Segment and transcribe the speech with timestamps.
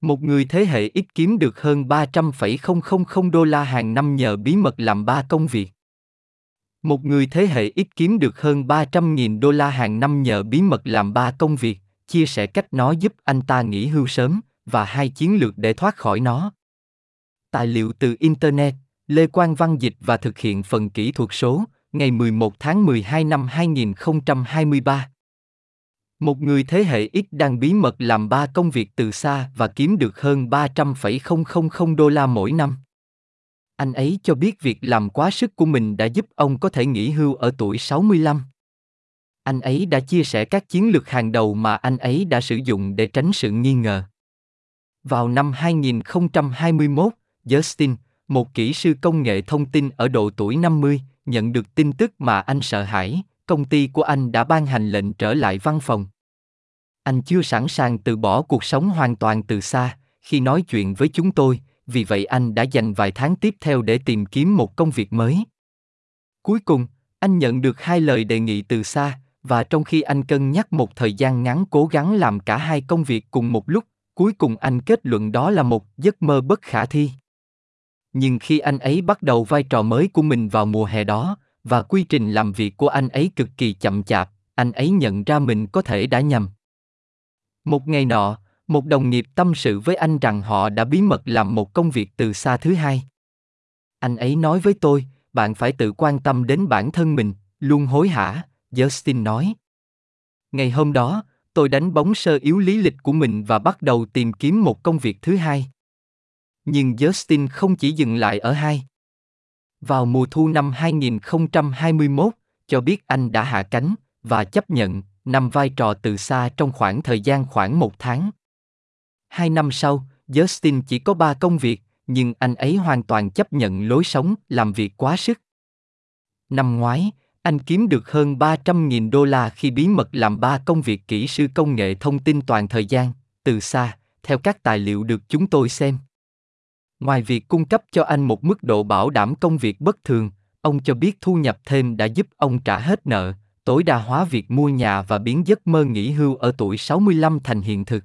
[0.00, 4.56] Một người thế hệ ít kiếm được hơn 300,000 đô la hàng năm nhờ bí
[4.56, 5.70] mật làm ba công việc.
[6.82, 10.62] Một người thế hệ ít kiếm được hơn 300.000 đô la hàng năm nhờ bí
[10.62, 14.40] mật làm ba công việc, chia sẻ cách nó giúp anh ta nghỉ hưu sớm,
[14.66, 16.52] và hai chiến lược để thoát khỏi nó.
[17.50, 18.74] Tài liệu từ Internet,
[19.06, 23.24] Lê Quang Văn dịch và thực hiện phần kỹ thuật số, ngày 11 tháng 12
[23.24, 25.10] năm 2023.
[26.20, 29.68] Một người thế hệ ít đang bí mật làm ba công việc từ xa và
[29.68, 32.76] kiếm được hơn 300,000 đô la mỗi năm.
[33.76, 36.86] Anh ấy cho biết việc làm quá sức của mình đã giúp ông có thể
[36.86, 38.42] nghỉ hưu ở tuổi 65.
[39.42, 42.56] Anh ấy đã chia sẻ các chiến lược hàng đầu mà anh ấy đã sử
[42.64, 44.02] dụng để tránh sự nghi ngờ.
[45.04, 47.12] Vào năm 2021,
[47.44, 47.96] Justin,
[48.28, 52.12] một kỹ sư công nghệ thông tin ở độ tuổi 50, nhận được tin tức
[52.18, 55.80] mà anh sợ hãi, công ty của anh đã ban hành lệnh trở lại văn
[55.80, 56.06] phòng.
[57.02, 60.94] Anh chưa sẵn sàng từ bỏ cuộc sống hoàn toàn từ xa, khi nói chuyện
[60.94, 64.56] với chúng tôi, vì vậy anh đã dành vài tháng tiếp theo để tìm kiếm
[64.56, 65.44] một công việc mới.
[66.42, 66.86] Cuối cùng,
[67.18, 70.72] anh nhận được hai lời đề nghị từ xa, và trong khi anh cân nhắc
[70.72, 74.32] một thời gian ngắn cố gắng làm cả hai công việc cùng một lúc, cuối
[74.32, 77.10] cùng anh kết luận đó là một giấc mơ bất khả thi.
[78.12, 81.36] Nhưng khi anh ấy bắt đầu vai trò mới của mình vào mùa hè đó,
[81.68, 85.24] và quy trình làm việc của anh ấy cực kỳ chậm chạp, anh ấy nhận
[85.24, 86.48] ra mình có thể đã nhầm.
[87.64, 91.22] Một ngày nọ, một đồng nghiệp tâm sự với anh rằng họ đã bí mật
[91.24, 93.02] làm một công việc từ xa thứ hai.
[93.98, 97.86] Anh ấy nói với tôi, bạn phải tự quan tâm đến bản thân mình, luôn
[97.86, 99.54] hối hả, Justin nói.
[100.52, 101.22] Ngày hôm đó,
[101.54, 104.82] tôi đánh bóng sơ yếu lý lịch của mình và bắt đầu tìm kiếm một
[104.82, 105.66] công việc thứ hai.
[106.64, 108.86] Nhưng Justin không chỉ dừng lại ở hai.
[109.80, 112.32] Vào mùa thu năm 2021,
[112.66, 116.72] cho biết anh đã hạ cánh và chấp nhận nằm vai trò từ xa trong
[116.72, 118.30] khoảng thời gian khoảng một tháng.
[119.28, 123.52] Hai năm sau, Justin chỉ có ba công việc, nhưng anh ấy hoàn toàn chấp
[123.52, 125.40] nhận lối sống làm việc quá sức.
[126.50, 127.10] Năm ngoái,
[127.42, 131.26] anh kiếm được hơn 300.000 đô la khi bí mật làm ba công việc kỹ
[131.26, 133.12] sư công nghệ thông tin toàn thời gian,
[133.44, 135.98] từ xa, theo các tài liệu được chúng tôi xem.
[137.00, 140.30] Ngoài việc cung cấp cho anh một mức độ bảo đảm công việc bất thường,
[140.60, 143.32] ông cho biết thu nhập thêm đã giúp ông trả hết nợ,
[143.64, 147.40] tối đa hóa việc mua nhà và biến giấc mơ nghỉ hưu ở tuổi 65
[147.44, 148.04] thành hiện thực.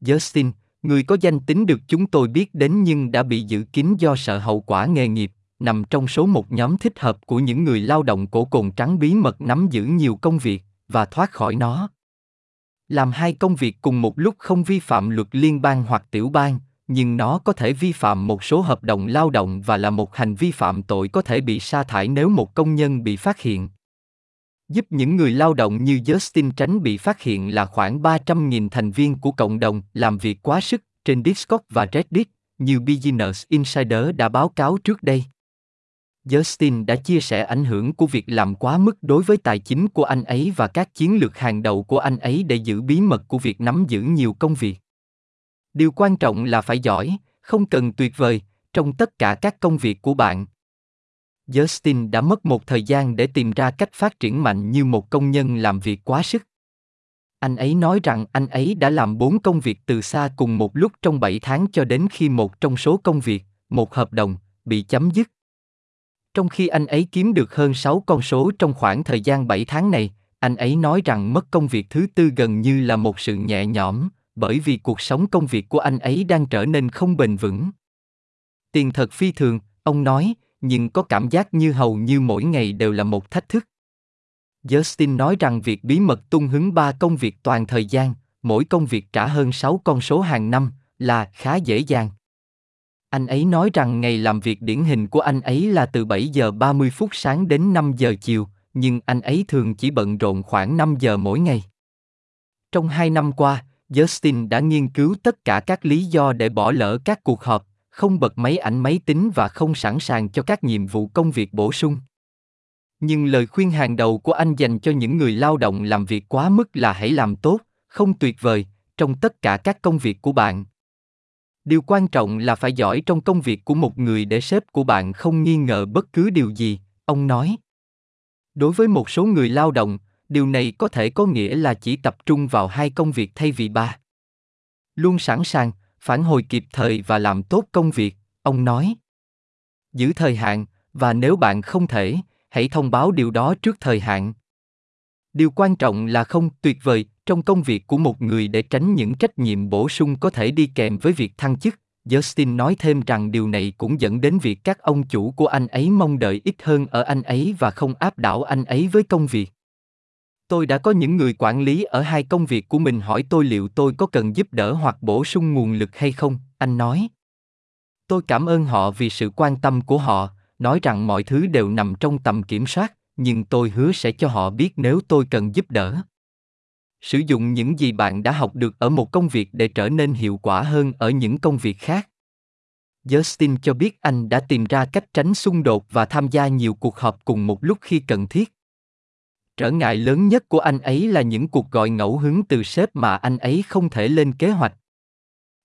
[0.00, 3.94] Justin, người có danh tính được chúng tôi biết đến nhưng đã bị giữ kín
[3.98, 7.64] do sợ hậu quả nghề nghiệp, nằm trong số một nhóm thích hợp của những
[7.64, 11.32] người lao động cổ cồn trắng bí mật nắm giữ nhiều công việc và thoát
[11.32, 11.88] khỏi nó.
[12.88, 16.28] Làm hai công việc cùng một lúc không vi phạm luật liên bang hoặc tiểu
[16.28, 19.90] bang, nhưng nó có thể vi phạm một số hợp đồng lao động và là
[19.90, 23.16] một hành vi phạm tội có thể bị sa thải nếu một công nhân bị
[23.16, 23.68] phát hiện.
[24.68, 28.90] Giúp những người lao động như Justin tránh bị phát hiện là khoảng 300.000 thành
[28.90, 32.28] viên của cộng đồng làm việc quá sức trên Discord và Reddit,
[32.58, 35.24] như Business Insider đã báo cáo trước đây.
[36.24, 39.88] Justin đã chia sẻ ảnh hưởng của việc làm quá mức đối với tài chính
[39.88, 43.00] của anh ấy và các chiến lược hàng đầu của anh ấy để giữ bí
[43.00, 44.78] mật của việc nắm giữ nhiều công việc.
[45.74, 48.42] Điều quan trọng là phải giỏi, không cần tuyệt vời,
[48.72, 50.46] trong tất cả các công việc của bạn.
[51.46, 55.10] Justin đã mất một thời gian để tìm ra cách phát triển mạnh như một
[55.10, 56.46] công nhân làm việc quá sức.
[57.38, 60.76] Anh ấy nói rằng anh ấy đã làm bốn công việc từ xa cùng một
[60.76, 64.36] lúc trong 7 tháng cho đến khi một trong số công việc, một hợp đồng,
[64.64, 65.30] bị chấm dứt.
[66.34, 69.64] Trong khi anh ấy kiếm được hơn 6 con số trong khoảng thời gian 7
[69.64, 73.20] tháng này, anh ấy nói rằng mất công việc thứ tư gần như là một
[73.20, 76.88] sự nhẹ nhõm, bởi vì cuộc sống công việc của anh ấy đang trở nên
[76.88, 77.70] không bền vững.
[78.72, 82.72] Tiền thật phi thường, ông nói, nhưng có cảm giác như hầu như mỗi ngày
[82.72, 83.64] đều là một thách thức.
[84.64, 88.64] Justin nói rằng việc bí mật tung hứng ba công việc toàn thời gian, mỗi
[88.64, 92.10] công việc trả hơn 6 con số hàng năm, là khá dễ dàng.
[93.10, 96.28] Anh ấy nói rằng ngày làm việc điển hình của anh ấy là từ 7
[96.28, 100.42] giờ 30 phút sáng đến 5 giờ chiều, nhưng anh ấy thường chỉ bận rộn
[100.42, 101.64] khoảng 5 giờ mỗi ngày.
[102.72, 106.70] Trong hai năm qua, Justin đã nghiên cứu tất cả các lý do để bỏ
[106.72, 110.42] lỡ các cuộc họp, không bật máy ảnh máy tính và không sẵn sàng cho
[110.42, 111.98] các nhiệm vụ công việc bổ sung.
[113.00, 116.24] Nhưng lời khuyên hàng đầu của anh dành cho những người lao động làm việc
[116.28, 120.22] quá mức là hãy làm tốt, không tuyệt vời, trong tất cả các công việc
[120.22, 120.64] của bạn.
[121.64, 124.84] Điều quan trọng là phải giỏi trong công việc của một người để sếp của
[124.84, 127.56] bạn không nghi ngờ bất cứ điều gì, ông nói.
[128.54, 129.98] Đối với một số người lao động,
[130.28, 133.52] điều này có thể có nghĩa là chỉ tập trung vào hai công việc thay
[133.52, 133.98] vì ba.
[134.94, 138.94] Luôn sẵn sàng, phản hồi kịp thời và làm tốt công việc, ông nói.
[139.92, 142.16] Giữ thời hạn, và nếu bạn không thể,
[142.50, 144.32] hãy thông báo điều đó trước thời hạn.
[145.32, 148.94] Điều quan trọng là không tuyệt vời trong công việc của một người để tránh
[148.94, 151.74] những trách nhiệm bổ sung có thể đi kèm với việc thăng chức.
[152.04, 155.66] Justin nói thêm rằng điều này cũng dẫn đến việc các ông chủ của anh
[155.66, 159.02] ấy mong đợi ít hơn ở anh ấy và không áp đảo anh ấy với
[159.02, 159.52] công việc.
[160.48, 163.44] Tôi đã có những người quản lý ở hai công việc của mình hỏi tôi
[163.44, 167.08] liệu tôi có cần giúp đỡ hoặc bổ sung nguồn lực hay không, anh nói.
[168.06, 171.70] Tôi cảm ơn họ vì sự quan tâm của họ, nói rằng mọi thứ đều
[171.70, 175.54] nằm trong tầm kiểm soát, nhưng tôi hứa sẽ cho họ biết nếu tôi cần
[175.54, 175.96] giúp đỡ.
[177.00, 180.12] Sử dụng những gì bạn đã học được ở một công việc để trở nên
[180.12, 182.08] hiệu quả hơn ở những công việc khác.
[183.04, 186.74] Justin cho biết anh đã tìm ra cách tránh xung đột và tham gia nhiều
[186.74, 188.57] cuộc họp cùng một lúc khi cần thiết.
[189.58, 192.96] Trở ngại lớn nhất của anh ấy là những cuộc gọi ngẫu hứng từ sếp
[192.96, 194.74] mà anh ấy không thể lên kế hoạch.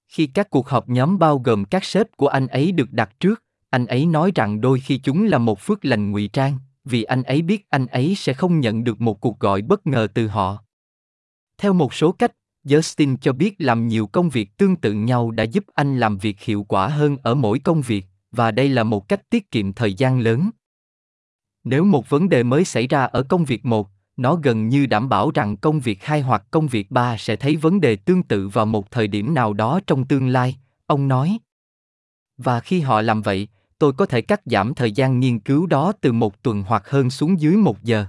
[0.08, 3.44] Khi các cuộc họp nhóm bao gồm các sếp của anh ấy được đặt trước,
[3.70, 7.24] anh ấy nói rằng đôi khi chúng là một phước lành ngụy trang, vì anh
[7.24, 10.64] ấy biết anh ấy sẽ không nhận được một cuộc gọi bất ngờ từ họ.
[11.58, 12.32] Theo một số cách,
[12.66, 16.42] Justin cho biết làm nhiều công việc tương tự nhau đã giúp anh làm việc
[16.42, 19.94] hiệu quả hơn ở mỗi công việc, và đây là một cách tiết kiệm thời
[19.94, 20.50] gian lớn.
[21.64, 25.10] Nếu một vấn đề mới xảy ra ở công việc một, nó gần như đảm
[25.10, 28.48] bảo rằng công việc hai hoặc công việc ba sẽ thấy vấn đề tương tự
[28.48, 31.38] vào một thời điểm nào đó trong tương lai, ông nói.
[32.38, 33.48] Và khi họ làm vậy,
[33.80, 37.10] tôi có thể cắt giảm thời gian nghiên cứu đó từ một tuần hoặc hơn
[37.10, 38.06] xuống dưới một giờ.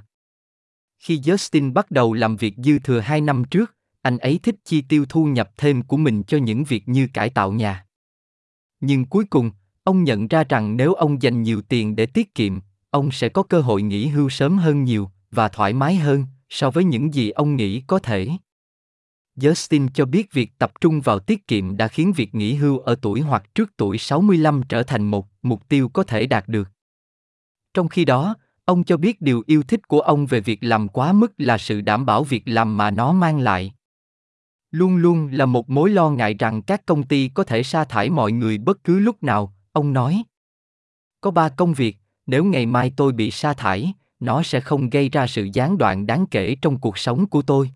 [0.98, 4.82] Khi Justin bắt đầu làm việc dư thừa hai năm trước, anh ấy thích chi
[4.82, 7.86] tiêu thu nhập thêm của mình cho những việc như cải tạo nhà.
[8.80, 9.50] Nhưng cuối cùng,
[9.84, 12.60] ông nhận ra rằng nếu ông dành nhiều tiền để tiết kiệm,
[12.94, 16.70] ông sẽ có cơ hội nghỉ hưu sớm hơn nhiều và thoải mái hơn so
[16.70, 18.28] với những gì ông nghĩ có thể.
[19.36, 22.94] Justin cho biết việc tập trung vào tiết kiệm đã khiến việc nghỉ hưu ở
[23.02, 26.68] tuổi hoặc trước tuổi 65 trở thành một mục tiêu có thể đạt được.
[27.74, 31.12] Trong khi đó, ông cho biết điều yêu thích của ông về việc làm quá
[31.12, 33.72] mức là sự đảm bảo việc làm mà nó mang lại.
[34.70, 38.10] Luôn luôn là một mối lo ngại rằng các công ty có thể sa thải
[38.10, 40.22] mọi người bất cứ lúc nào, ông nói.
[41.20, 41.96] Có ba công việc,
[42.26, 46.06] nếu ngày mai tôi bị sa thải, nó sẽ không gây ra sự gián đoạn
[46.06, 47.70] đáng kể trong cuộc sống của tôi.